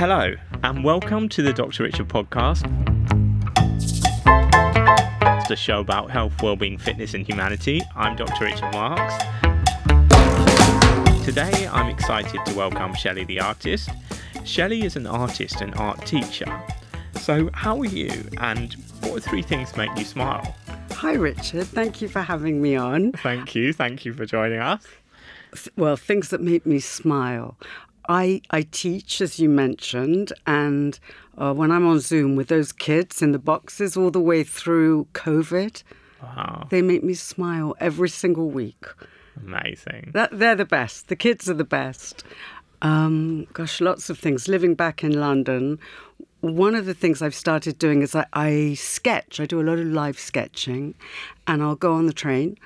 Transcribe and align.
Hello, 0.00 0.32
and 0.62 0.82
welcome 0.82 1.28
to 1.28 1.42
the 1.42 1.52
Dr. 1.52 1.82
Richard 1.82 2.08
podcast. 2.08 2.64
It's 5.42 5.50
a 5.50 5.56
show 5.56 5.80
about 5.80 6.10
health, 6.10 6.40
well-being, 6.42 6.78
fitness, 6.78 7.12
and 7.12 7.26
humanity. 7.26 7.82
I'm 7.94 8.16
Dr. 8.16 8.46
Richard 8.46 8.72
Marks. 8.72 9.22
Today, 11.22 11.68
I'm 11.70 11.90
excited 11.90 12.40
to 12.46 12.54
welcome 12.54 12.94
Shelley 12.94 13.24
the 13.24 13.40
artist. 13.40 13.90
Shelley 14.42 14.84
is 14.86 14.96
an 14.96 15.06
artist 15.06 15.60
and 15.60 15.74
art 15.74 16.06
teacher. 16.06 16.50
So, 17.20 17.50
how 17.52 17.78
are 17.78 17.84
you, 17.84 18.26
and 18.38 18.72
what 19.02 19.22
three 19.22 19.42
things 19.42 19.76
make 19.76 19.90
you 19.98 20.06
smile? 20.06 20.56
Hi, 20.92 21.12
Richard. 21.12 21.66
Thank 21.66 22.00
you 22.00 22.08
for 22.08 22.22
having 22.22 22.62
me 22.62 22.74
on. 22.74 23.12
Thank 23.12 23.54
you. 23.54 23.74
Thank 23.74 24.06
you 24.06 24.14
for 24.14 24.24
joining 24.24 24.60
us. 24.60 24.82
Well, 25.76 25.96
things 25.96 26.30
that 26.30 26.40
make 26.40 26.64
me 26.64 26.80
smile. 26.80 27.58
I, 28.10 28.42
I 28.50 28.62
teach, 28.62 29.20
as 29.20 29.38
you 29.38 29.48
mentioned, 29.48 30.32
and 30.46 30.98
uh, 31.38 31.54
when 31.54 31.70
I'm 31.70 31.86
on 31.86 32.00
Zoom 32.00 32.34
with 32.36 32.48
those 32.48 32.72
kids 32.72 33.22
in 33.22 33.30
the 33.32 33.38
boxes 33.38 33.96
all 33.96 34.10
the 34.10 34.20
way 34.20 34.42
through 34.44 35.06
COVID, 35.14 35.82
Wow, 36.22 36.66
they 36.70 36.82
make 36.82 37.02
me 37.02 37.14
smile 37.14 37.74
every 37.80 38.08
single 38.10 38.50
week. 38.50 38.84
amazing. 39.36 40.10
That, 40.12 40.30
they're 40.38 40.56
the 40.56 40.64
best. 40.66 41.08
The 41.08 41.16
kids 41.16 41.48
are 41.48 41.54
the 41.54 41.64
best. 41.64 42.24
Um, 42.82 43.46
gosh, 43.52 43.80
lots 43.80 44.10
of 44.10 44.18
things. 44.18 44.48
Living 44.48 44.74
back 44.74 45.04
in 45.04 45.12
London, 45.18 45.78
one 46.40 46.74
of 46.74 46.84
the 46.86 46.94
things 46.94 47.22
I've 47.22 47.34
started 47.34 47.78
doing 47.78 48.02
is 48.02 48.14
I, 48.14 48.26
I 48.32 48.74
sketch. 48.74 49.38
I 49.40 49.46
do 49.46 49.60
a 49.60 49.66
lot 49.70 49.78
of 49.78 49.86
live 49.86 50.18
sketching, 50.18 50.94
and 51.46 51.62
I'll 51.62 51.76
go 51.76 51.92
on 51.94 52.06
the 52.06 52.12
train 52.12 52.58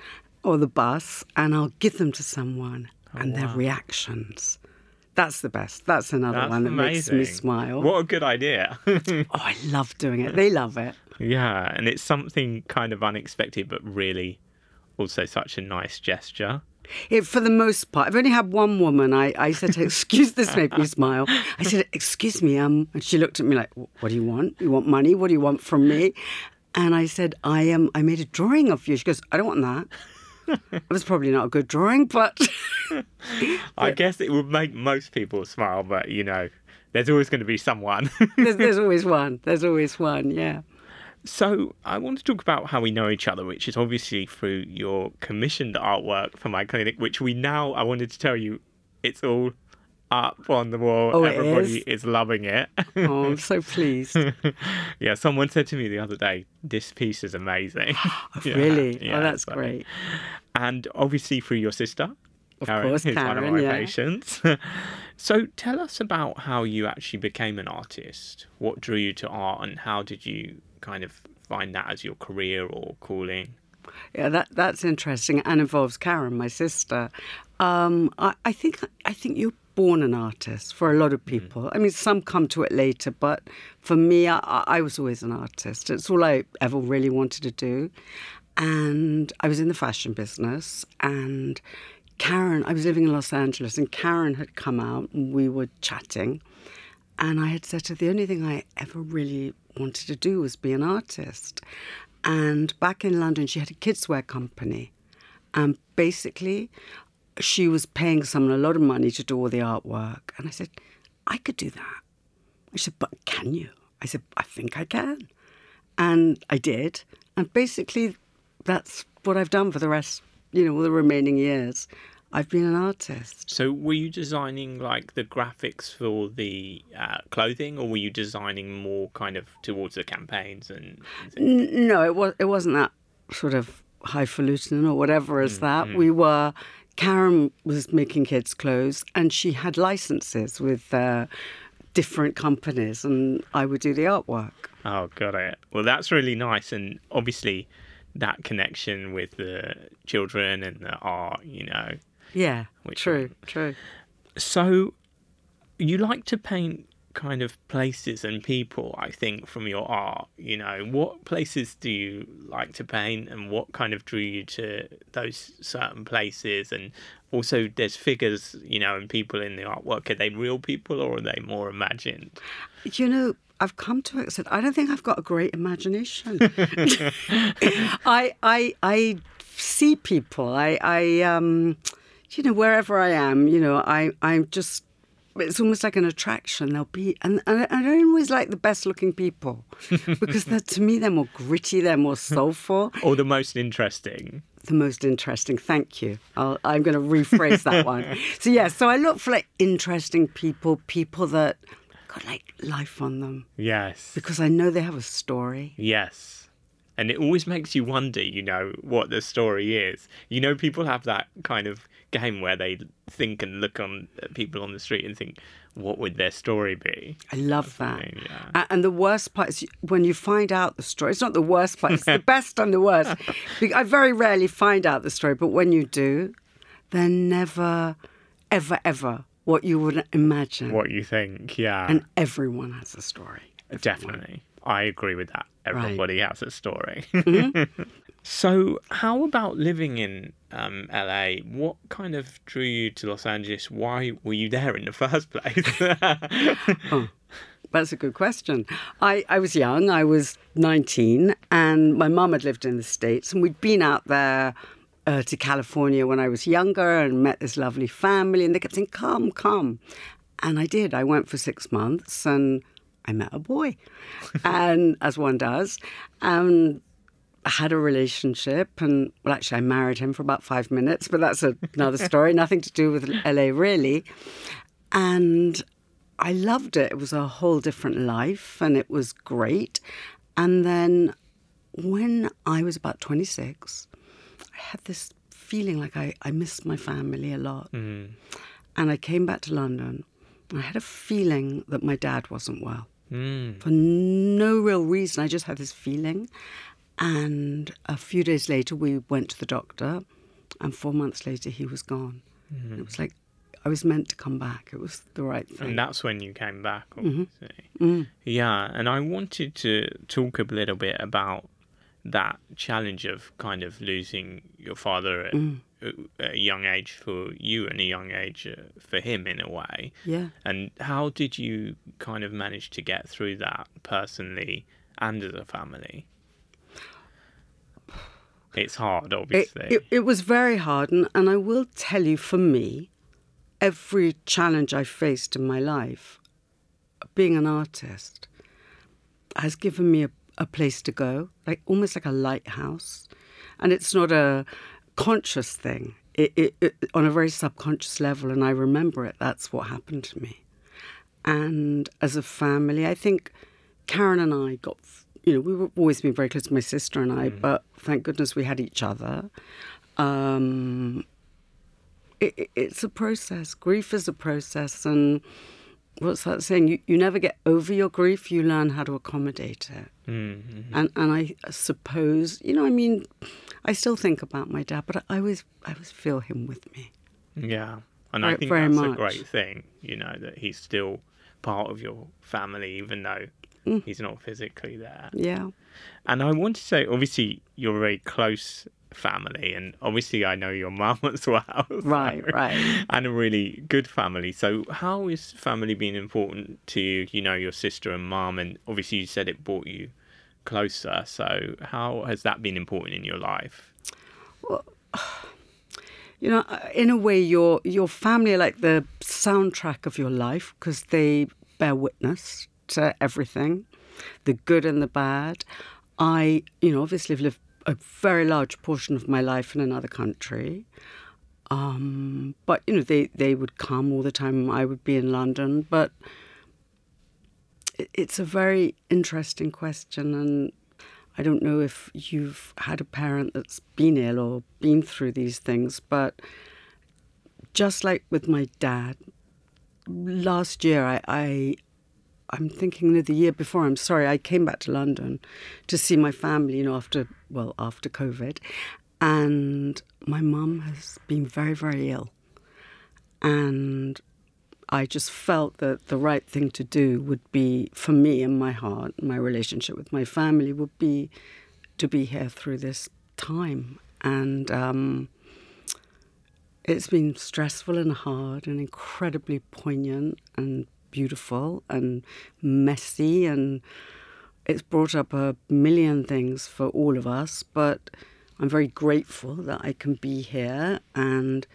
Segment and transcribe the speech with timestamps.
[0.43, 4.59] or the bus and I'll give them to someone and their reactions.
[5.15, 5.87] That's the best.
[5.87, 7.19] That's another That's one that amazing.
[7.19, 7.83] makes me smile.
[7.83, 8.79] What a good idea.
[8.87, 10.35] Oh, I love doing it.
[10.35, 10.95] They love it.
[11.21, 14.39] yeah, and it's something kind of unexpected, but really
[14.99, 16.63] also such a nice gesture.
[17.09, 19.13] It, for the most part, I've only had one woman.
[19.15, 21.25] I, I said, "Excuse this, made me smile."
[21.59, 24.57] I said, "Excuse me," um, and she looked at me like, "What do you want?
[24.61, 25.15] You want money?
[25.15, 26.13] What do you want from me?"
[26.75, 27.91] And I said, "I am.
[27.95, 29.87] I made a drawing of you." She goes, "I don't want that."
[30.49, 32.39] It was probably not a good drawing, but
[33.79, 36.49] I guess it would make most people smile, but you know,
[36.93, 38.11] there's always going to be someone.
[38.37, 39.41] there's, there's always one.
[39.43, 40.31] There's always one.
[40.31, 40.63] Yeah.
[41.25, 44.65] so, I want to talk about how we know each other, which is obviously through
[44.69, 48.61] your commissioned artwork for my clinic, which we now, I wanted to tell you,
[49.03, 49.53] it's all
[50.11, 51.11] up on the wall.
[51.15, 52.03] Oh, Everybody is?
[52.03, 52.69] is loving it.
[52.97, 54.17] Oh, I'm so pleased.
[55.01, 57.95] yeah, someone said to me the other day, this piece is amazing.
[58.45, 59.05] Yeah, really?
[59.05, 59.87] yeah, oh, that's so- great.
[60.55, 62.11] and obviously through your sister.
[62.61, 63.73] Of Karen course, is one of Karen, my yeah.
[63.73, 64.41] patients.
[65.17, 68.47] so tell us about how you actually became an artist.
[68.59, 72.15] What drew you to art, and how did you kind of find that as your
[72.15, 73.55] career or calling?
[74.15, 77.11] Yeah, that that's interesting and involves Karen, my sister.
[77.59, 81.39] Um, I, I think I think you're born an artist for a lot of mm-hmm.
[81.39, 81.71] people.
[81.73, 83.43] I mean, some come to it later, but
[83.81, 85.91] for me, I, I was always an artist.
[85.91, 87.91] It's all I ever really wanted to do,
[88.57, 90.85] and I was in the fashion business.
[91.01, 91.61] And
[92.19, 95.69] Karen, I was living in Los Angeles, and Karen had come out, and we were
[95.81, 96.41] chatting.
[97.19, 100.41] And I had said to her, the only thing I ever really wanted to do
[100.41, 101.61] was be an artist.
[102.25, 104.93] And back in London, she had a kids' wear company.
[105.53, 106.71] And basically,
[107.41, 110.21] she was paying someone a lot of money to do all the artwork.
[110.39, 110.71] And I said,
[111.27, 112.01] I could do that.
[112.73, 113.71] I said, but can you?
[114.03, 115.29] I said, I think I can.
[115.99, 117.03] And I did.
[117.37, 118.17] And basically,
[118.65, 120.23] that's what I've done for the rest,
[120.53, 121.89] you know, all the remaining years.
[122.33, 123.49] I've been an artist.
[123.49, 128.73] So were you designing like the graphics for the uh, clothing, or were you designing
[128.83, 131.01] more kind of towards the campaigns and?
[131.37, 132.91] N- No, it was it wasn't that
[133.31, 135.95] sort of highfalutin or whatever as that.
[135.95, 136.53] We were
[136.97, 141.27] Karen was making kids' clothes, and she had licenses with uh,
[141.93, 144.53] different companies, and I would do the artwork.
[144.85, 145.59] Oh, got it.
[145.73, 147.69] Well, that's really nice, and obviously,
[148.15, 149.75] that connection with the
[150.07, 151.93] children and the art, you know.
[152.33, 153.35] Yeah, true, one?
[153.47, 153.75] true.
[154.37, 154.95] So,
[155.79, 160.29] you like to paint kind of places and people, I think, from your art.
[160.37, 164.45] You know, what places do you like to paint, and what kind of drew you
[164.45, 166.73] to those certain places?
[166.73, 166.93] And
[167.33, 170.11] also, there's figures, you know, and people in the artwork.
[170.11, 172.31] Are they real people or are they more imagined?
[172.85, 174.49] You know, I've come to accept.
[174.51, 176.39] I don't think I've got a great imagination.
[178.05, 180.49] I, I, I see people.
[180.49, 181.77] I, I, um,
[182.33, 184.85] you know, wherever I am, you know, I, I'm just.
[185.37, 186.71] It's almost like an attraction.
[186.71, 189.65] There'll be, and, and I don't always like the best looking people
[190.21, 194.43] because to me they're more gritty, they're more soulful, Or the most interesting?
[194.67, 195.59] the most interesting.
[195.59, 196.19] Thank you.
[196.39, 198.05] I'll, I'm going to rephrase that one.
[198.41, 201.59] So yeah, so I look for like interesting people, people that
[202.09, 204.13] got like life on them Yes.
[204.15, 205.75] because I know they have a story.
[205.77, 206.49] Yes.
[206.97, 210.09] And it always makes you wonder, you know, what the story is.
[210.31, 211.87] You know, people have that kind of
[212.19, 212.79] game where they
[213.11, 215.39] think and look on people on the street and think,
[215.75, 217.17] what would their story be?
[217.33, 218.15] I love that.
[218.15, 218.65] Yeah.
[218.71, 221.13] And the worst part is when you find out the story.
[221.13, 223.17] It's not the worst part, it's the best and the worst.
[223.75, 226.33] I very rarely find out the story, but when you do,
[226.91, 227.97] they're never,
[228.51, 230.73] ever, ever what you would imagine.
[230.73, 231.87] What you think, yeah.
[231.89, 233.43] And everyone has a story.
[233.81, 234.43] Definitely.
[234.63, 235.47] I agree with that.
[235.67, 237.05] Everybody has a story.
[237.13, 237.83] Mm-hmm.
[238.27, 241.37] So, how about living in um, LA?
[241.47, 243.71] What kind of drew you to Los Angeles?
[243.71, 245.63] Why were you there in the first place?
[246.91, 247.09] oh,
[247.71, 248.65] that's a good question.
[249.03, 253.31] I, I was young, I was 19, and my mum had lived in the States,
[253.35, 254.55] and we'd been out there.
[255.07, 258.75] Uh, to California when I was younger and met this lovely family, and they kept
[258.75, 259.79] saying, Come, come.
[260.43, 260.95] And I did.
[260.95, 262.63] I went for six months and
[263.05, 263.77] I met a boy,
[264.45, 265.79] and as one does.
[266.23, 266.81] And
[267.45, 271.21] I had a relationship, and well, actually, I married him for about five minutes, but
[271.21, 271.43] that's
[271.75, 274.05] another story, nothing to do with LA, really.
[274.93, 275.63] And
[276.19, 276.93] I loved it.
[276.93, 279.81] It was a whole different life, and it was great.
[280.37, 281.15] And then
[281.73, 283.89] when I was about 26,
[284.41, 287.71] I had this feeling like I, I missed my family a lot.
[287.73, 288.11] Mm.
[288.77, 290.05] And I came back to London.
[290.55, 292.87] I had a feeling that my dad wasn't well.
[293.13, 293.61] Mm.
[293.61, 295.23] For no real reason.
[295.23, 296.29] I just had this feeling.
[296.99, 300.03] And a few days later, we went to the doctor,
[300.61, 302.23] and four months later, he was gone.
[302.55, 302.79] Mm-hmm.
[302.81, 303.15] It was like
[303.65, 304.71] I was meant to come back.
[304.73, 305.69] It was the right thing.
[305.69, 307.23] And that's when you came back, mm-hmm.
[307.23, 307.71] obviously.
[307.81, 308.01] Mm-hmm.
[308.01, 308.07] Mm.
[308.25, 311.49] Yeah, and I wanted to talk a little bit about
[312.05, 315.61] that challenge of kind of losing your father at, mm.
[316.19, 319.93] a young age for you and a young age uh, for him in a way.
[320.05, 320.29] Yeah.
[320.45, 324.67] And how did you kind of manage to get through that personally
[324.99, 326.07] and as a family?
[328.55, 329.67] It's hard, obviously.
[329.67, 330.93] It, it, it, was very hard.
[330.93, 332.91] And, and I will tell you, for me,
[333.61, 336.21] every challenge I faced in my life,
[337.15, 338.29] being an artist,
[339.37, 343.09] has given me a, a place to go, like almost like a lighthouse.
[343.59, 344.45] And it's not a
[344.97, 348.31] conscious thing, it, it, on a very subconscious level.
[348.31, 349.17] And I remember it.
[349.19, 350.45] That's what happened to me.
[351.25, 353.33] And as a family, I think
[353.87, 354.77] Karen and I got
[355.25, 357.41] you know, we've always been very close to my sister and I, mm.
[357.41, 359.31] but thank goodness we had each other.
[359.97, 361.05] Um,
[362.21, 363.55] it, it's a process.
[363.55, 365.21] Grief is a process, and
[365.99, 366.69] what's that saying?
[366.69, 368.31] You, you never get over your grief.
[368.31, 370.11] You learn how to accommodate it.
[370.11, 370.77] Mm-hmm.
[370.77, 373.05] And and I suppose you know, I mean,
[373.65, 376.93] I still think about my dad, but I always I always feel him with me.
[377.37, 377.81] Yeah,
[378.13, 378.91] and I think that's much.
[378.91, 379.65] a great thing.
[379.81, 381.01] You know that he's still
[381.43, 383.27] part of your family, even though
[383.67, 383.85] Mm.
[383.85, 385.11] He's not physically there.
[385.13, 385.51] Yeah.
[386.07, 390.51] And I want to say, obviously, you're a very close family, and obviously, I know
[390.51, 391.67] your mum as well.
[391.69, 392.85] So, right, right.
[392.91, 394.33] And a really good family.
[394.33, 397.07] So, how is family being important to you?
[397.11, 399.91] You know, your sister and mum, and obviously, you said it brought you
[400.45, 401.03] closer.
[401.07, 403.73] So, how has that been important in your life?
[404.43, 404.65] Well,
[406.21, 406.45] you know,
[406.75, 411.29] in a way, your your family are like the soundtrack of your life because they
[411.59, 413.67] bear witness to everything,
[414.25, 415.45] the good and the bad.
[415.99, 419.89] I, you know, obviously have lived a very large portion of my life in another
[419.89, 420.67] country.
[421.51, 424.51] Um, but, you know, they, they would come all the time.
[424.51, 425.67] I would be in London.
[425.69, 425.93] But
[427.93, 430.15] it's a very interesting question.
[430.15, 430.53] And
[431.17, 435.39] I don't know if you've had a parent that's been ill or been through these
[435.39, 435.81] things.
[435.81, 436.21] But
[437.53, 438.97] just like with my dad,
[439.87, 441.55] last year I, I
[442.35, 443.65] I'm thinking of the year before.
[443.65, 445.21] I'm sorry, I came back to London
[445.69, 448.39] to see my family, you know, after, well, after COVID.
[449.01, 452.09] And my mum has been very, very ill.
[453.23, 454.01] And
[454.69, 458.51] I just felt that the right thing to do would be, for me and my
[458.51, 461.11] heart, my relationship with my family would be
[461.79, 463.79] to be here through this time.
[464.01, 465.09] And um,
[466.65, 472.05] it's been stressful and hard and incredibly poignant and beautiful and
[472.41, 473.61] messy, and
[474.47, 477.43] it's brought up a million things for all of us.
[477.43, 477.91] But
[478.39, 481.47] I'm very grateful that I can be here and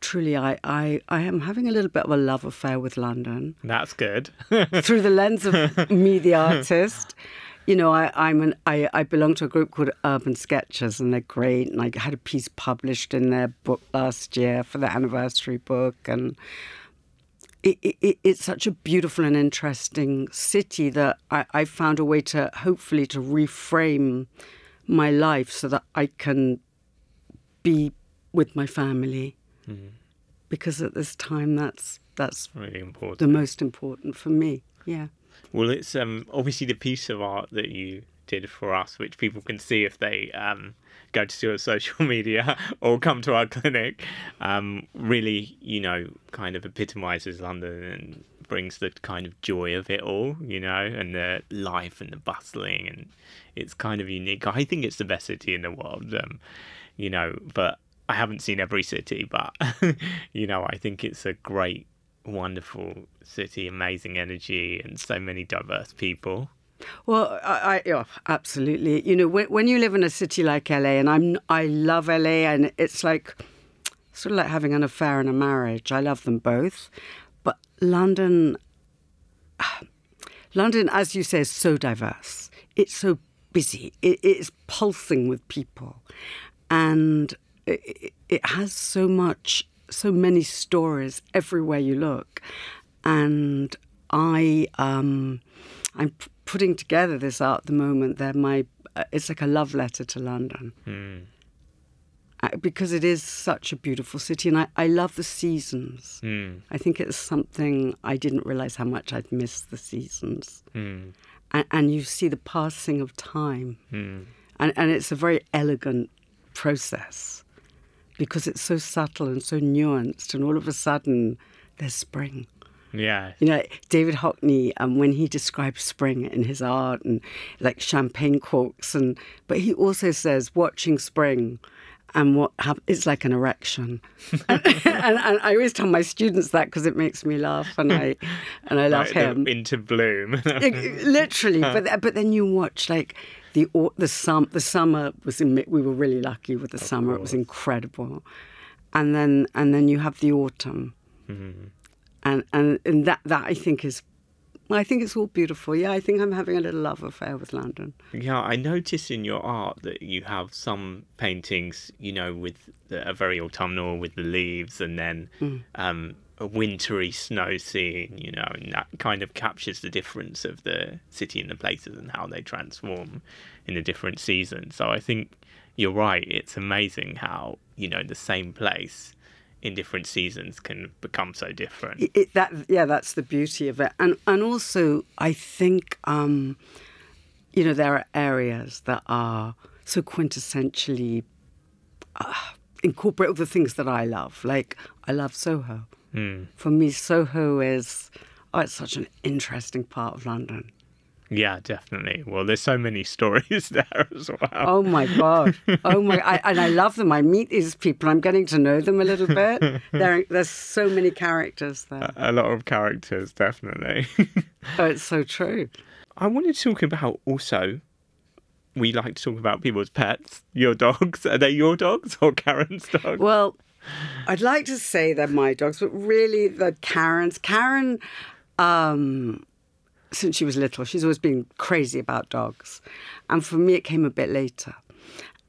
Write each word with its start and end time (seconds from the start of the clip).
truly 0.00 0.36
I, 0.36 0.58
I, 0.62 1.00
I 1.08 1.22
am 1.22 1.40
having 1.40 1.66
a 1.68 1.72
little 1.72 1.90
bit 1.90 2.04
of 2.04 2.10
a 2.10 2.16
love 2.16 2.44
affair 2.44 2.78
with 2.78 2.96
London. 2.96 3.56
That's 3.64 3.92
good. 3.92 4.30
through 4.82 5.00
the 5.02 5.10
lens 5.10 5.46
of 5.46 5.90
me, 5.90 6.18
the 6.18 6.34
artist. 6.34 7.14
You 7.66 7.74
know, 7.74 7.92
I, 7.92 8.12
I'm 8.14 8.42
an 8.42 8.54
I, 8.66 8.88
I 8.92 9.02
belong 9.02 9.34
to 9.36 9.46
a 9.46 9.48
group 9.48 9.72
called 9.72 9.90
Urban 10.04 10.36
Sketchers 10.36 11.00
and 11.00 11.12
they're 11.12 11.20
great. 11.20 11.72
And 11.72 11.82
I 11.82 11.90
had 11.98 12.14
a 12.14 12.18
piece 12.18 12.48
published 12.48 13.14
in 13.14 13.30
their 13.30 13.48
book 13.64 13.82
last 13.92 14.36
year 14.36 14.62
for 14.62 14.78
the 14.78 14.90
anniversary 14.90 15.56
book 15.56 15.96
and 16.06 16.36
it, 17.62 17.78
it, 17.82 18.18
it's 18.22 18.44
such 18.44 18.66
a 18.66 18.70
beautiful 18.70 19.24
and 19.24 19.36
interesting 19.36 20.28
city 20.30 20.90
that 20.90 21.18
I, 21.30 21.46
I 21.52 21.64
found 21.64 21.98
a 21.98 22.04
way 22.04 22.20
to 22.22 22.50
hopefully 22.54 23.06
to 23.06 23.20
reframe 23.20 24.26
my 24.86 25.10
life 25.10 25.50
so 25.50 25.68
that 25.68 25.82
I 25.94 26.06
can 26.06 26.60
be 27.62 27.92
with 28.32 28.54
my 28.54 28.66
family. 28.66 29.36
Mm-hmm. 29.68 29.88
Because 30.48 30.80
at 30.80 30.94
this 30.94 31.16
time, 31.16 31.56
that's 31.56 31.98
that's 32.14 32.48
really 32.54 32.78
important. 32.78 33.18
The 33.18 33.26
most 33.26 33.60
important 33.60 34.16
for 34.16 34.28
me. 34.28 34.62
Yeah. 34.84 35.08
Well, 35.52 35.70
it's 35.70 35.96
um, 35.96 36.26
obviously 36.32 36.66
the 36.66 36.74
piece 36.74 37.10
of 37.10 37.20
art 37.20 37.48
that 37.50 37.70
you 37.70 38.02
did 38.26 38.48
for 38.48 38.74
us, 38.74 38.98
which 38.98 39.18
people 39.18 39.42
can 39.42 39.58
see 39.58 39.84
if 39.84 39.98
they 39.98 40.30
um, 40.32 40.74
go 41.12 41.24
to 41.24 41.34
see 41.34 41.46
your 41.46 41.58
social 41.72 42.04
media 42.04 42.56
or 42.80 42.98
come 42.98 43.22
to 43.22 43.34
our 43.34 43.46
clinic, 43.46 44.04
um, 44.40 44.86
really, 44.94 45.56
you 45.60 45.80
know, 45.80 46.06
kind 46.32 46.56
of 46.56 46.64
epitomizes 46.64 47.40
London 47.40 47.82
and 47.82 48.24
brings 48.48 48.78
the 48.78 48.90
kind 49.02 49.26
of 49.26 49.40
joy 49.42 49.74
of 49.74 49.90
it 49.90 50.00
all, 50.00 50.36
you 50.40 50.60
know, 50.60 50.84
and 50.84 51.14
the 51.14 51.42
life 51.50 52.00
and 52.00 52.10
the 52.12 52.16
bustling, 52.16 52.88
and 52.88 53.08
it's 53.54 53.74
kind 53.74 54.00
of 54.00 54.08
unique. 54.08 54.46
I 54.46 54.64
think 54.64 54.84
it's 54.84 54.96
the 54.96 55.04
best 55.04 55.26
city 55.26 55.54
in 55.54 55.62
the 55.62 55.70
world, 55.70 56.14
um, 56.14 56.40
you 56.96 57.10
know, 57.10 57.36
but 57.54 57.78
I 58.08 58.14
haven't 58.14 58.42
seen 58.42 58.60
every 58.60 58.82
city, 58.82 59.28
but 59.28 59.54
you 60.32 60.46
know, 60.46 60.64
I 60.64 60.78
think 60.78 61.04
it's 61.04 61.26
a 61.26 61.32
great, 61.32 61.86
wonderful 62.24 62.94
city, 63.24 63.66
amazing 63.66 64.18
energy, 64.18 64.80
and 64.84 64.98
so 64.98 65.18
many 65.18 65.44
diverse 65.44 65.92
people. 65.92 66.48
Well, 67.06 67.38
I, 67.42 67.76
I 67.76 67.82
yeah, 67.86 68.04
absolutely. 68.28 69.06
You 69.08 69.16
know, 69.16 69.28
when, 69.28 69.46
when 69.46 69.68
you 69.68 69.78
live 69.78 69.94
in 69.94 70.04
a 70.04 70.10
city 70.10 70.42
like 70.42 70.70
LA, 70.70 70.98
and 71.00 71.08
I'm 71.08 71.38
I 71.48 71.66
love 71.66 72.08
LA, 72.08 72.44
and 72.46 72.72
it's 72.78 73.02
like 73.02 73.34
sort 74.12 74.32
of 74.32 74.36
like 74.36 74.48
having 74.48 74.74
an 74.74 74.82
affair 74.82 75.20
and 75.20 75.28
a 75.28 75.32
marriage. 75.32 75.92
I 75.92 76.00
love 76.00 76.24
them 76.24 76.38
both, 76.38 76.90
but 77.44 77.58
London, 77.80 78.56
London, 80.54 80.88
as 80.92 81.14
you 81.14 81.22
say, 81.22 81.40
is 81.40 81.50
so 81.50 81.76
diverse. 81.76 82.50
It's 82.76 82.94
so 82.94 83.18
busy. 83.52 83.92
It, 84.02 84.20
it's 84.22 84.50
pulsing 84.66 85.28
with 85.28 85.46
people, 85.48 86.02
and 86.70 87.34
it, 87.66 88.12
it 88.28 88.46
has 88.46 88.72
so 88.72 89.08
much, 89.08 89.68
so 89.90 90.12
many 90.12 90.42
stories 90.42 91.22
everywhere 91.32 91.78
you 91.78 91.94
look, 91.94 92.42
and 93.04 93.74
I, 94.10 94.68
um, 94.78 95.40
I'm 95.94 96.12
putting 96.46 96.74
together 96.74 97.18
this 97.18 97.40
art 97.40 97.60
at 97.60 97.66
the 97.66 97.72
moment. 97.72 98.16
They're 98.16 98.32
my, 98.32 98.64
uh, 98.94 99.04
it's 99.12 99.28
like 99.28 99.42
a 99.42 99.46
love 99.46 99.74
letter 99.74 100.04
to 100.04 100.18
London. 100.18 100.72
Mm. 100.86 101.24
Because 102.60 102.92
it 102.92 103.02
is 103.02 103.22
such 103.22 103.72
a 103.72 103.76
beautiful 103.76 104.20
city, 104.20 104.48
and 104.48 104.58
I, 104.58 104.66
I 104.76 104.86
love 104.86 105.16
the 105.16 105.24
seasons. 105.24 106.20
Mm. 106.22 106.60
I 106.70 106.78
think 106.78 107.00
it's 107.00 107.16
something 107.16 107.96
I 108.04 108.16
didn't 108.16 108.46
realize 108.46 108.76
how 108.76 108.84
much 108.84 109.12
I'd 109.12 109.30
missed 109.32 109.70
the 109.70 109.76
seasons. 109.76 110.62
Mm. 110.74 111.12
And, 111.52 111.64
and 111.70 111.94
you 111.94 112.02
see 112.02 112.28
the 112.28 112.36
passing 112.36 113.00
of 113.00 113.16
time. 113.16 113.78
Mm. 113.92 114.26
And, 114.60 114.72
and 114.76 114.90
it's 114.90 115.10
a 115.10 115.16
very 115.16 115.40
elegant 115.52 116.10
process 116.54 117.42
because 118.18 118.46
it's 118.46 118.60
so 118.60 118.76
subtle 118.76 119.26
and 119.26 119.42
so 119.42 119.58
nuanced, 119.58 120.34
and 120.34 120.44
all 120.44 120.56
of 120.56 120.68
a 120.68 120.72
sudden 120.72 121.38
there's 121.78 121.94
spring. 121.94 122.46
Yeah. 122.98 123.32
You 123.38 123.46
know, 123.48 123.62
David 123.88 124.14
Hockney, 124.16 124.72
um, 124.78 124.96
when 124.98 125.12
he 125.12 125.28
describes 125.28 125.82
spring 125.82 126.24
in 126.26 126.44
his 126.44 126.60
art 126.62 127.04
and 127.04 127.20
like 127.60 127.80
champagne 127.80 128.40
corks, 128.40 128.94
and 128.94 129.18
but 129.48 129.58
he 129.60 129.72
also 129.74 130.10
says 130.10 130.54
watching 130.54 130.98
spring 130.98 131.58
and 132.14 132.34
what 132.36 132.52
hap- 132.60 132.78
it's 132.86 133.04
like 133.04 133.24
an 133.26 133.32
erection. 133.32 134.00
and, 134.48 134.60
and, 134.86 135.18
and, 135.18 135.38
I 135.42 135.52
always 135.54 135.72
tell 135.72 135.86
my 135.86 136.00
students 136.02 136.50
that 136.50 136.66
because 136.66 136.86
it 136.86 136.96
makes 136.96 137.24
me 137.24 137.36
laugh, 137.36 137.66
and 137.78 137.92
I 137.92 138.16
and 138.68 138.80
I 138.80 138.88
love 138.96 139.06
Like, 139.06 139.14
him. 139.14 139.46
into 139.46 139.76
bloom. 139.76 140.40
Literally, 140.46 141.60
but 141.60 142.00
but 142.00 142.14
then 142.14 142.32
you 142.32 142.46
watch 142.46 142.88
like 142.88 143.14
the 143.52 143.66
the 143.96 144.08
sum 144.08 144.48
the 144.52 144.60
summer 144.60 145.12
was 145.24 145.40
in, 145.40 145.62
we 145.66 145.82
were 145.82 145.92
really 145.92 146.20
lucky 146.20 146.56
with 146.56 146.70
the 146.70 146.78
summer. 146.78 147.14
It 147.14 147.20
was 147.20 147.34
incredible, 147.34 148.22
and 148.92 149.14
then 149.14 149.46
and 149.54 149.74
then 149.74 149.88
you 149.88 149.98
have 149.98 150.20
the 150.20 150.32
autumn, 150.32 150.94
Mhm. 151.28 151.70
And 152.26 152.44
and 152.52 152.78
and 152.84 153.04
that 153.06 153.20
that 153.24 153.44
I 153.46 153.54
think 153.54 153.84
is. 153.84 154.02
I 154.68 154.82
think 154.82 155.00
it's 155.04 155.14
all 155.14 155.28
beautiful. 155.28 155.76
Yeah, 155.76 155.92
I 155.92 156.00
think 156.00 156.20
I'm 156.20 156.32
having 156.32 156.56
a 156.56 156.60
little 156.60 156.80
love 156.80 157.04
affair 157.04 157.36
with 157.36 157.52
London. 157.52 157.94
Yeah, 158.12 158.40
I 158.40 158.56
notice 158.56 159.12
in 159.12 159.24
your 159.24 159.40
art 159.40 159.78
that 159.82 160.02
you 160.02 160.22
have 160.24 160.52
some 160.52 161.04
paintings, 161.18 161.92
you 162.00 162.10
know, 162.12 162.34
with 162.34 162.68
the, 162.88 163.08
a 163.08 163.12
very 163.12 163.38
autumnal 163.40 163.96
with 163.96 164.16
the 164.16 164.22
leaves, 164.24 164.80
and 164.80 164.98
then 164.98 165.28
Mm. 165.40 165.62
um, 165.76 166.16
a 166.38 166.46
wintry 166.48 167.12
snow 167.12 167.56
scene, 167.58 168.18
you 168.18 168.32
know, 168.32 168.48
and 168.56 168.72
that 168.72 168.88
kind 168.98 169.22
of 169.22 169.34
captures 169.34 169.80
the 169.82 169.88
difference 169.88 170.44
of 170.44 170.64
the 170.64 170.98
city 171.10 171.40
and 171.40 171.48
the 171.48 171.54
places 171.54 171.96
and 171.96 172.10
how 172.10 172.26
they 172.26 172.40
transform 172.40 173.22
in 173.68 173.74
the 173.74 173.82
different 173.82 174.18
seasons. 174.18 174.74
So 174.74 174.88
I 174.88 174.98
think 174.98 175.30
you're 175.76 175.92
right. 175.92 176.24
It's 176.28 176.56
amazing 176.56 177.16
how 177.16 177.58
you 177.76 177.88
know 177.88 178.02
the 178.02 178.16
same 178.16 178.52
place 178.52 179.14
in 179.66 179.74
different 179.74 180.06
seasons 180.06 180.60
can 180.60 180.92
become 181.00 181.34
so 181.34 181.50
different. 181.50 182.10
It, 182.14 182.32
that 182.34 182.52
yeah, 182.68 182.84
that's 182.84 183.14
the 183.14 183.22
beauty 183.22 183.68
of 183.68 183.80
it, 183.80 183.92
and 183.98 184.16
and 184.26 184.42
also 184.42 185.04
I 185.18 185.32
think 185.32 185.98
um, 186.04 186.56
you 187.52 187.64
know 187.64 187.74
there 187.74 187.94
are 187.94 188.04
areas 188.14 188.82
that 188.84 189.02
are 189.08 189.56
so 189.84 190.02
quintessentially 190.02 191.24
uh, 192.16 192.32
incorporate 192.84 193.28
all 193.28 193.34
the 193.34 193.46
things 193.46 193.74
that 193.74 193.88
I 193.88 194.04
love. 194.04 194.44
Like 194.44 194.76
I 195.04 195.12
love 195.12 195.34
Soho. 195.34 195.86
Mm. 196.14 196.46
For 196.54 196.70
me, 196.70 196.90
Soho 196.90 197.60
is 197.60 198.10
oh, 198.54 198.60
it's 198.60 198.72
such 198.72 198.96
an 198.96 199.08
interesting 199.24 199.82
part 199.82 200.14
of 200.14 200.26
London. 200.26 200.70
Yeah, 201.28 201.58
definitely. 201.62 202.22
Well, 202.26 202.44
there's 202.44 202.60
so 202.60 202.78
many 202.78 203.02
stories 203.16 203.68
there 203.70 204.08
as 204.14 204.30
well. 204.30 204.50
Oh 204.52 204.82
my 204.82 205.06
god! 205.06 205.56
Oh 205.84 206.00
my! 206.02 206.18
I, 206.18 206.40
and 206.44 206.60
I 206.60 206.68
love 206.68 206.96
them. 206.96 207.10
I 207.12 207.22
meet 207.22 207.50
these 207.50 207.74
people. 207.74 208.08
I'm 208.08 208.20
getting 208.20 208.46
to 208.46 208.58
know 208.58 208.80
them 208.80 209.00
a 209.00 209.04
little 209.04 209.26
bit. 209.26 209.62
There, 209.92 210.24
there's 210.30 210.50
so 210.50 210.88
many 210.88 211.10
characters 211.10 211.86
there. 211.90 212.10
a 212.16 212.32
lot 212.32 212.46
of 212.46 212.64
characters, 212.64 213.32
definitely. 213.32 214.06
Oh, 214.78 214.84
it's 214.86 215.02
so 215.02 215.24
true. 215.24 215.68
I 216.16 216.26
wanted 216.28 216.54
to 216.54 216.62
talk 216.62 216.82
about 216.82 217.20
also. 217.24 217.80
We 218.74 218.92
like 218.92 219.14
to 219.16 219.22
talk 219.22 219.38
about 219.38 219.62
people's 219.62 219.88
pets. 219.90 220.42
Your 220.52 220.74
dogs 220.74 221.24
are 221.24 221.38
they 221.38 221.50
your 221.50 221.76
dogs 221.76 222.18
or 222.20 222.32
Karen's 222.32 222.86
dogs? 222.88 223.18
Well, 223.18 223.56
I'd 224.26 224.40
like 224.42 224.66
to 224.66 224.78
say 224.78 225.12
they're 225.12 225.26
my 225.28 225.54
dogs, 225.54 225.80
but 225.80 225.88
really 225.88 226.48
the 226.48 226.76
Karen's. 226.82 227.38
Karen, 227.38 227.98
um, 228.58 229.44
since 230.16 230.36
she 230.36 230.44
was 230.44 230.56
little, 230.56 230.84
she's 230.84 231.04
always 231.04 231.18
been 231.18 231.46
crazy 231.58 231.98
about 231.98 232.28
dogs, 232.28 232.80
and 233.30 233.44
for 233.44 233.56
me, 233.56 233.74
it 233.74 233.84
came 233.84 234.04
a 234.04 234.10
bit 234.10 234.30
later. 234.30 234.74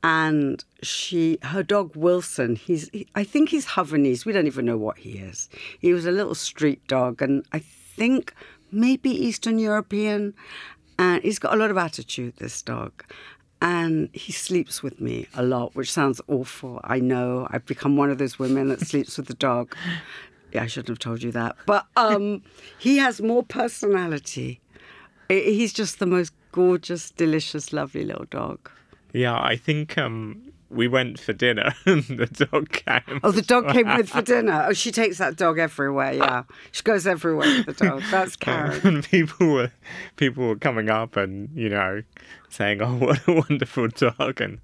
And 0.04 0.64
she, 0.84 1.40
her 1.42 1.64
dog 1.64 1.96
Wilson, 1.96 2.56
he's, 2.56 2.90
he, 2.90 3.08
I 3.16 3.24
think 3.24 3.50
he's 3.50 3.66
Havanese. 3.66 4.26
We 4.26 4.32
don't 4.32 4.48
even 4.48 4.66
know 4.66 4.78
what 4.78 5.00
he 5.00 5.18
is. 5.18 5.50
He 5.80 5.92
was 5.92 6.06
a 6.06 6.12
little 6.12 6.36
street 6.36 6.88
dog, 6.88 7.22
and 7.22 7.44
I 7.52 7.60
think 7.60 8.34
maybe 8.72 9.10
Eastern 9.10 9.60
European. 9.60 10.34
And 11.00 11.22
he's 11.24 11.40
got 11.40 11.54
a 11.54 11.58
lot 11.58 11.72
of 11.72 11.78
attitude, 11.78 12.36
this 12.38 12.62
dog. 12.62 13.04
And 13.62 14.10
he 14.14 14.32
sleeps 14.32 14.84
with 14.84 15.02
me 15.02 15.28
a 15.36 15.44
lot, 15.44 15.76
which 15.76 15.92
sounds 15.92 16.22
awful. 16.28 16.80
I 16.84 17.00
know. 17.00 17.48
I've 17.50 17.66
become 17.66 17.98
one 17.98 18.10
of 18.10 18.18
those 18.18 18.38
women 18.38 18.68
that 18.70 18.82
sleeps 18.82 19.18
with 19.18 19.28
the 19.28 19.34
dog. 19.34 19.76
Yeah, 20.54 20.64
I 20.64 20.68
shouldn't 20.68 20.90
have 20.90 21.00
told 21.00 21.24
you 21.24 21.32
that. 21.34 21.56
But 21.66 21.86
um, 21.98 22.42
he 22.80 22.98
has 22.98 23.22
more 23.22 23.44
personality. 23.44 24.62
He's 25.30 25.74
just 25.74 26.00
the 26.00 26.06
most 26.06 26.34
gorgeous, 26.52 27.12
delicious, 27.12 27.74
lovely 27.74 28.04
little 28.06 28.26
dog. 28.30 28.70
Yeah, 29.14 29.38
I 29.38 29.56
think 29.58 29.98
um 29.98 30.42
we 30.70 30.88
went 30.88 31.18
for 31.20 31.32
dinner 31.34 31.74
and 31.86 32.04
the 32.04 32.28
dog 32.52 32.70
came. 32.72 33.20
Oh, 33.24 33.32
the 33.32 33.42
dog 33.42 33.70
came 33.70 33.88
with 33.96 34.10
for 34.10 34.22
dinner. 34.22 34.66
Oh, 34.70 34.74
she 34.74 34.92
takes 34.92 35.18
that 35.18 35.36
dog 35.38 35.60
everywhere. 35.60 36.14
Yeah, 36.14 36.44
she 36.72 36.84
goes 36.84 37.08
everywhere 37.08 37.48
with 37.66 37.78
the 37.78 37.86
dog. 37.86 38.04
That's 38.12 38.36
Karen. 38.46 38.80
and 38.86 39.04
people 39.04 39.48
were 39.54 39.72
people 40.18 40.46
were 40.48 40.56
coming 40.58 40.90
up 40.90 41.16
and 41.18 41.50
you 41.56 41.70
know 41.70 42.04
saying, 42.50 42.82
"Oh, 42.82 42.96
what 42.98 43.28
a 43.28 43.34
wonderful 43.50 43.88
dog!" 43.90 44.42
and 44.42 44.60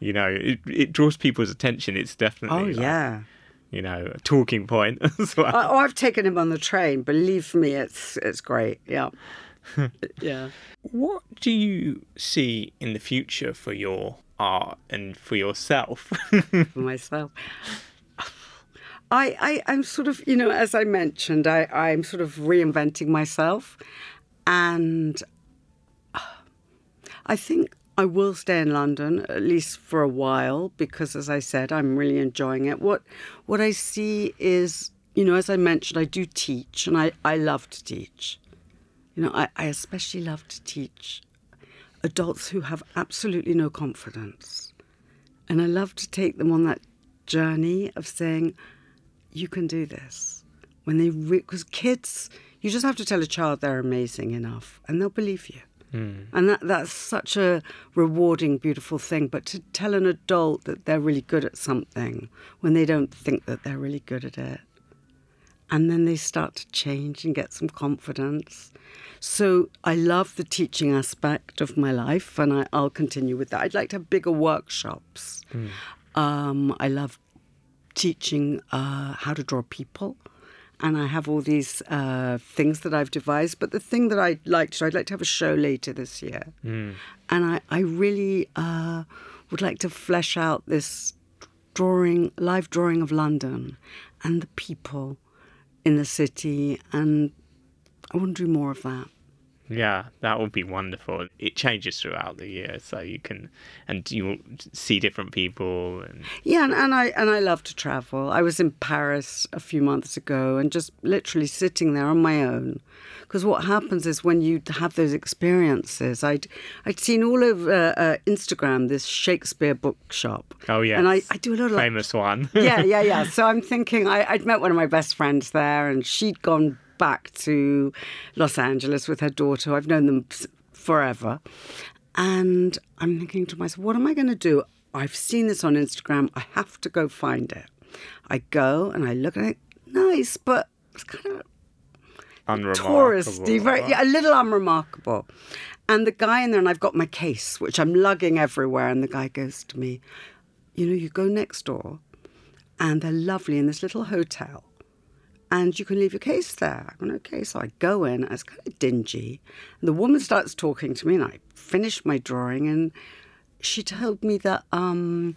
you 0.00 0.12
know 0.12 0.28
it, 0.28 0.60
it 0.66 0.92
draws 0.92 1.16
people's 1.16 1.50
attention. 1.50 1.96
It's 1.96 2.14
definitely 2.16 2.58
Oh 2.58 2.64
like, 2.66 2.76
yeah. 2.76 3.20
You 3.70 3.82
know 3.82 4.10
a 4.14 4.18
talking 4.20 4.66
point 4.66 4.98
as 5.18 5.36
well. 5.36 5.52
Oh, 5.54 5.76
I've 5.76 5.94
taken 5.94 6.26
him 6.26 6.38
on 6.38 6.50
the 6.50 6.58
train. 6.58 7.02
Believe 7.02 7.54
me, 7.54 7.72
it's 7.72 8.16
it's 8.18 8.40
great. 8.40 8.80
Yeah. 8.86 9.10
yeah. 10.20 10.50
What 10.82 11.22
do 11.40 11.50
you 11.50 12.04
see 12.16 12.72
in 12.80 12.92
the 12.94 12.98
future 12.98 13.52
for 13.52 13.72
your 13.72 14.16
art 14.38 14.78
and 14.88 15.16
for 15.16 15.36
yourself? 15.36 16.00
for 16.72 16.78
myself. 16.78 17.30
I, 19.10 19.36
I, 19.40 19.62
I'm 19.66 19.82
sort 19.82 20.06
of, 20.06 20.22
you 20.26 20.36
know, 20.36 20.50
as 20.50 20.74
I 20.74 20.84
mentioned, 20.84 21.46
I, 21.46 21.64
I'm 21.72 22.04
sort 22.04 22.20
of 22.20 22.34
reinventing 22.36 23.06
myself. 23.06 23.78
And 24.46 25.22
uh, 26.14 26.20
I 27.26 27.36
think 27.36 27.74
I 27.98 28.04
will 28.04 28.32
stay 28.32 28.60
in 28.60 28.72
London, 28.72 29.26
at 29.28 29.42
least 29.42 29.80
for 29.80 30.02
a 30.02 30.08
while, 30.08 30.70
because 30.76 31.16
as 31.16 31.28
I 31.28 31.40
said, 31.40 31.72
I'm 31.72 31.96
really 31.96 32.18
enjoying 32.18 32.66
it. 32.66 32.80
What, 32.80 33.02
what 33.46 33.60
I 33.60 33.72
see 33.72 34.34
is, 34.38 34.92
you 35.16 35.24
know, 35.24 35.34
as 35.34 35.50
I 35.50 35.56
mentioned, 35.56 35.98
I 35.98 36.04
do 36.04 36.24
teach 36.24 36.86
and 36.86 36.96
I, 36.96 37.10
I 37.24 37.36
love 37.36 37.68
to 37.70 37.82
teach. 37.82 38.38
You 39.16 39.24
know, 39.24 39.32
I, 39.34 39.48
I 39.56 39.64
especially 39.64 40.20
love 40.20 40.46
to 40.46 40.62
teach 40.62 41.22
adults 42.04 42.46
who 42.46 42.60
have 42.60 42.84
absolutely 42.94 43.54
no 43.54 43.68
confidence. 43.68 44.72
And 45.48 45.60
I 45.60 45.66
love 45.66 45.96
to 45.96 46.08
take 46.08 46.38
them 46.38 46.52
on 46.52 46.66
that 46.66 46.78
journey 47.26 47.90
of 47.96 48.06
saying, 48.06 48.54
you 49.32 49.48
can 49.48 49.66
do 49.66 49.86
this. 49.86 50.44
When 50.84 50.98
they, 50.98 51.10
because 51.10 51.64
kids, 51.64 52.30
you 52.60 52.70
just 52.70 52.86
have 52.86 52.94
to 52.94 53.04
tell 53.04 53.22
a 53.22 53.26
child 53.26 53.60
they're 53.60 53.80
amazing 53.80 54.30
enough 54.30 54.80
and 54.86 55.00
they'll 55.00 55.10
believe 55.10 55.48
you. 55.48 55.62
And 56.32 56.48
that, 56.48 56.60
that's 56.60 56.92
such 56.92 57.36
a 57.36 57.62
rewarding, 57.94 58.58
beautiful 58.58 58.98
thing. 58.98 59.28
But 59.28 59.46
to 59.46 59.60
tell 59.72 59.94
an 59.94 60.06
adult 60.06 60.64
that 60.64 60.84
they're 60.84 61.00
really 61.00 61.22
good 61.22 61.44
at 61.44 61.56
something 61.56 62.28
when 62.60 62.74
they 62.74 62.84
don't 62.84 63.12
think 63.12 63.46
that 63.46 63.64
they're 63.64 63.78
really 63.78 64.00
good 64.00 64.24
at 64.24 64.38
it, 64.38 64.60
and 65.70 65.90
then 65.90 66.04
they 66.04 66.16
start 66.16 66.54
to 66.56 66.66
change 66.68 67.24
and 67.24 67.34
get 67.34 67.52
some 67.52 67.68
confidence. 67.68 68.72
So 69.20 69.68
I 69.84 69.94
love 69.94 70.36
the 70.36 70.44
teaching 70.44 70.94
aspect 70.94 71.60
of 71.60 71.76
my 71.76 71.92
life, 71.92 72.38
and 72.38 72.52
I, 72.52 72.66
will 72.72 72.90
continue 72.90 73.36
with 73.36 73.50
that. 73.50 73.60
I'd 73.60 73.74
like 73.74 73.90
to 73.90 73.96
have 73.96 74.10
bigger 74.10 74.30
workshops. 74.30 75.42
Mm. 75.52 75.68
Um, 76.14 76.76
I 76.80 76.88
love 76.88 77.18
teaching 77.94 78.60
uh, 78.72 79.14
how 79.14 79.34
to 79.34 79.42
draw 79.42 79.62
people. 79.68 80.16
And 80.80 80.96
I 80.96 81.06
have 81.06 81.28
all 81.28 81.40
these 81.40 81.82
uh, 81.88 82.38
things 82.40 82.80
that 82.80 82.94
I've 82.94 83.10
devised. 83.10 83.58
But 83.58 83.72
the 83.72 83.80
thing 83.80 84.08
that 84.08 84.18
I'd 84.18 84.46
like 84.46 84.70
to, 84.70 84.86
I'd 84.86 84.94
like 84.94 85.06
to 85.06 85.14
have 85.14 85.20
a 85.20 85.26
show 85.26 85.54
later 85.54 85.92
this 85.92 86.22
year. 86.22 86.52
Mm. 86.64 86.94
And 87.30 87.44
I, 87.44 87.60
I 87.70 87.80
really 87.80 88.48
uh, 88.54 89.04
would 89.50 89.60
like 89.60 89.78
to 89.80 89.90
flesh 89.90 90.36
out 90.36 90.62
this 90.66 91.14
drawing, 91.74 92.30
live 92.38 92.70
drawing 92.70 93.02
of 93.02 93.10
London 93.10 93.76
and 94.22 94.40
the 94.40 94.46
people 94.48 95.16
in 95.84 95.96
the 95.96 96.04
city. 96.04 96.80
And 96.92 97.32
I 98.12 98.16
want 98.16 98.36
to 98.36 98.46
do 98.46 98.50
more 98.50 98.70
of 98.70 98.82
that. 98.82 99.08
Yeah, 99.68 100.06
that 100.20 100.40
would 100.40 100.52
be 100.52 100.64
wonderful. 100.64 101.28
It 101.38 101.56
changes 101.56 102.00
throughout 102.00 102.38
the 102.38 102.48
year, 102.48 102.78
so 102.80 103.00
you 103.00 103.18
can 103.18 103.50
and 103.86 104.10
you 104.10 104.42
see 104.72 104.98
different 104.98 105.32
people. 105.32 106.02
And... 106.02 106.24
Yeah, 106.42 106.64
and, 106.64 106.72
and 106.72 106.94
I 106.94 107.06
and 107.08 107.28
I 107.30 107.40
love 107.40 107.62
to 107.64 107.74
travel. 107.74 108.30
I 108.30 108.42
was 108.42 108.60
in 108.60 108.70
Paris 108.72 109.46
a 109.52 109.60
few 109.60 109.82
months 109.82 110.16
ago, 110.16 110.56
and 110.56 110.72
just 110.72 110.92
literally 111.02 111.46
sitting 111.46 111.94
there 111.94 112.06
on 112.06 112.22
my 112.22 112.42
own. 112.42 112.80
Because 113.20 113.44
what 113.44 113.64
happens 113.64 114.06
is 114.06 114.24
when 114.24 114.40
you 114.40 114.62
have 114.78 114.94
those 114.94 115.12
experiences, 115.12 116.24
I'd 116.24 116.46
I'd 116.86 116.98
seen 116.98 117.22
all 117.22 117.44
over 117.44 117.70
uh, 117.70 117.92
uh, 117.92 118.16
Instagram 118.26 118.88
this 118.88 119.04
Shakespeare 119.04 119.74
bookshop. 119.74 120.54
Oh 120.68 120.80
yeah, 120.80 120.98
and 120.98 121.06
I, 121.06 121.20
I 121.30 121.36
do 121.36 121.54
a 121.54 121.56
lot 121.56 121.70
of 121.72 121.76
famous 121.76 122.14
one. 122.14 122.48
yeah, 122.54 122.82
yeah, 122.82 123.02
yeah. 123.02 123.24
So 123.38 123.44
I'm 123.44 123.60
thinking 123.60 124.08
I, 124.08 124.24
I'd 124.30 124.46
met 124.46 124.60
one 124.60 124.70
of 124.70 124.76
my 124.76 124.86
best 124.86 125.14
friends 125.14 125.50
there, 125.50 125.88
and 125.90 126.06
she'd 126.06 126.40
gone 126.40 126.78
back 126.98 127.30
to 127.34 127.92
Los 128.36 128.58
Angeles 128.58 129.08
with 129.08 129.20
her 129.20 129.30
daughter. 129.30 129.74
I've 129.74 129.86
known 129.86 130.06
them 130.06 130.26
forever. 130.72 131.40
And 132.16 132.78
I'm 132.98 133.18
thinking 133.18 133.46
to 133.46 133.56
myself, 133.56 133.84
what 133.84 133.96
am 133.96 134.06
I 134.06 134.14
going 134.14 134.28
to 134.28 134.34
do? 134.34 134.64
I've 134.92 135.14
seen 135.14 135.46
this 135.46 135.62
on 135.62 135.74
Instagram. 135.74 136.30
I 136.34 136.44
have 136.52 136.80
to 136.80 136.88
go 136.88 137.08
find 137.08 137.52
it. 137.52 137.66
I 138.28 138.38
go 138.50 138.90
and 138.90 139.08
I 139.08 139.14
look 139.14 139.36
at 139.36 139.44
it. 139.44 139.58
Nice, 139.86 140.36
but 140.36 140.68
it's 140.94 141.04
kind 141.04 141.36
of 141.36 141.42
touristy, 142.76 143.60
very, 143.60 143.88
yeah, 143.88 144.02
a 144.02 144.04
little 144.04 144.32
unremarkable. 144.32 145.26
And 145.88 146.06
the 146.06 146.12
guy 146.12 146.42
in 146.42 146.50
there, 146.50 146.58
and 146.58 146.68
I've 146.68 146.80
got 146.80 146.94
my 146.94 147.06
case, 147.06 147.60
which 147.60 147.78
I'm 147.78 147.94
lugging 147.94 148.38
everywhere. 148.38 148.88
And 148.88 149.02
the 149.02 149.08
guy 149.08 149.28
goes 149.28 149.64
to 149.64 149.78
me, 149.78 150.00
You 150.74 150.86
know, 150.86 150.94
you 150.94 151.08
go 151.08 151.24
next 151.24 151.64
door, 151.64 152.00
and 152.80 153.00
they're 153.00 153.12
lovely 153.12 153.58
in 153.58 153.66
this 153.66 153.82
little 153.82 154.04
hotel 154.04 154.64
and 155.50 155.78
you 155.78 155.84
can 155.84 155.98
leave 155.98 156.12
your 156.12 156.20
case 156.20 156.54
there. 156.54 156.86
I 156.88 156.94
went, 157.00 157.14
okay. 157.16 157.44
So 157.44 157.60
I 157.60 157.70
go 157.78 158.04
in, 158.04 158.24
it's 158.24 158.42
kind 158.42 158.60
of 158.66 158.78
dingy. 158.78 159.40
And 159.80 159.88
the 159.88 159.92
woman 159.92 160.20
starts 160.20 160.54
talking 160.54 160.94
to 160.94 161.06
me, 161.06 161.14
and 161.16 161.24
I 161.24 161.38
finish 161.54 162.04
my 162.04 162.18
drawing, 162.18 162.68
and 162.68 162.92
she 163.60 163.82
told 163.82 164.22
me 164.22 164.38
that 164.38 164.64
um, 164.72 165.36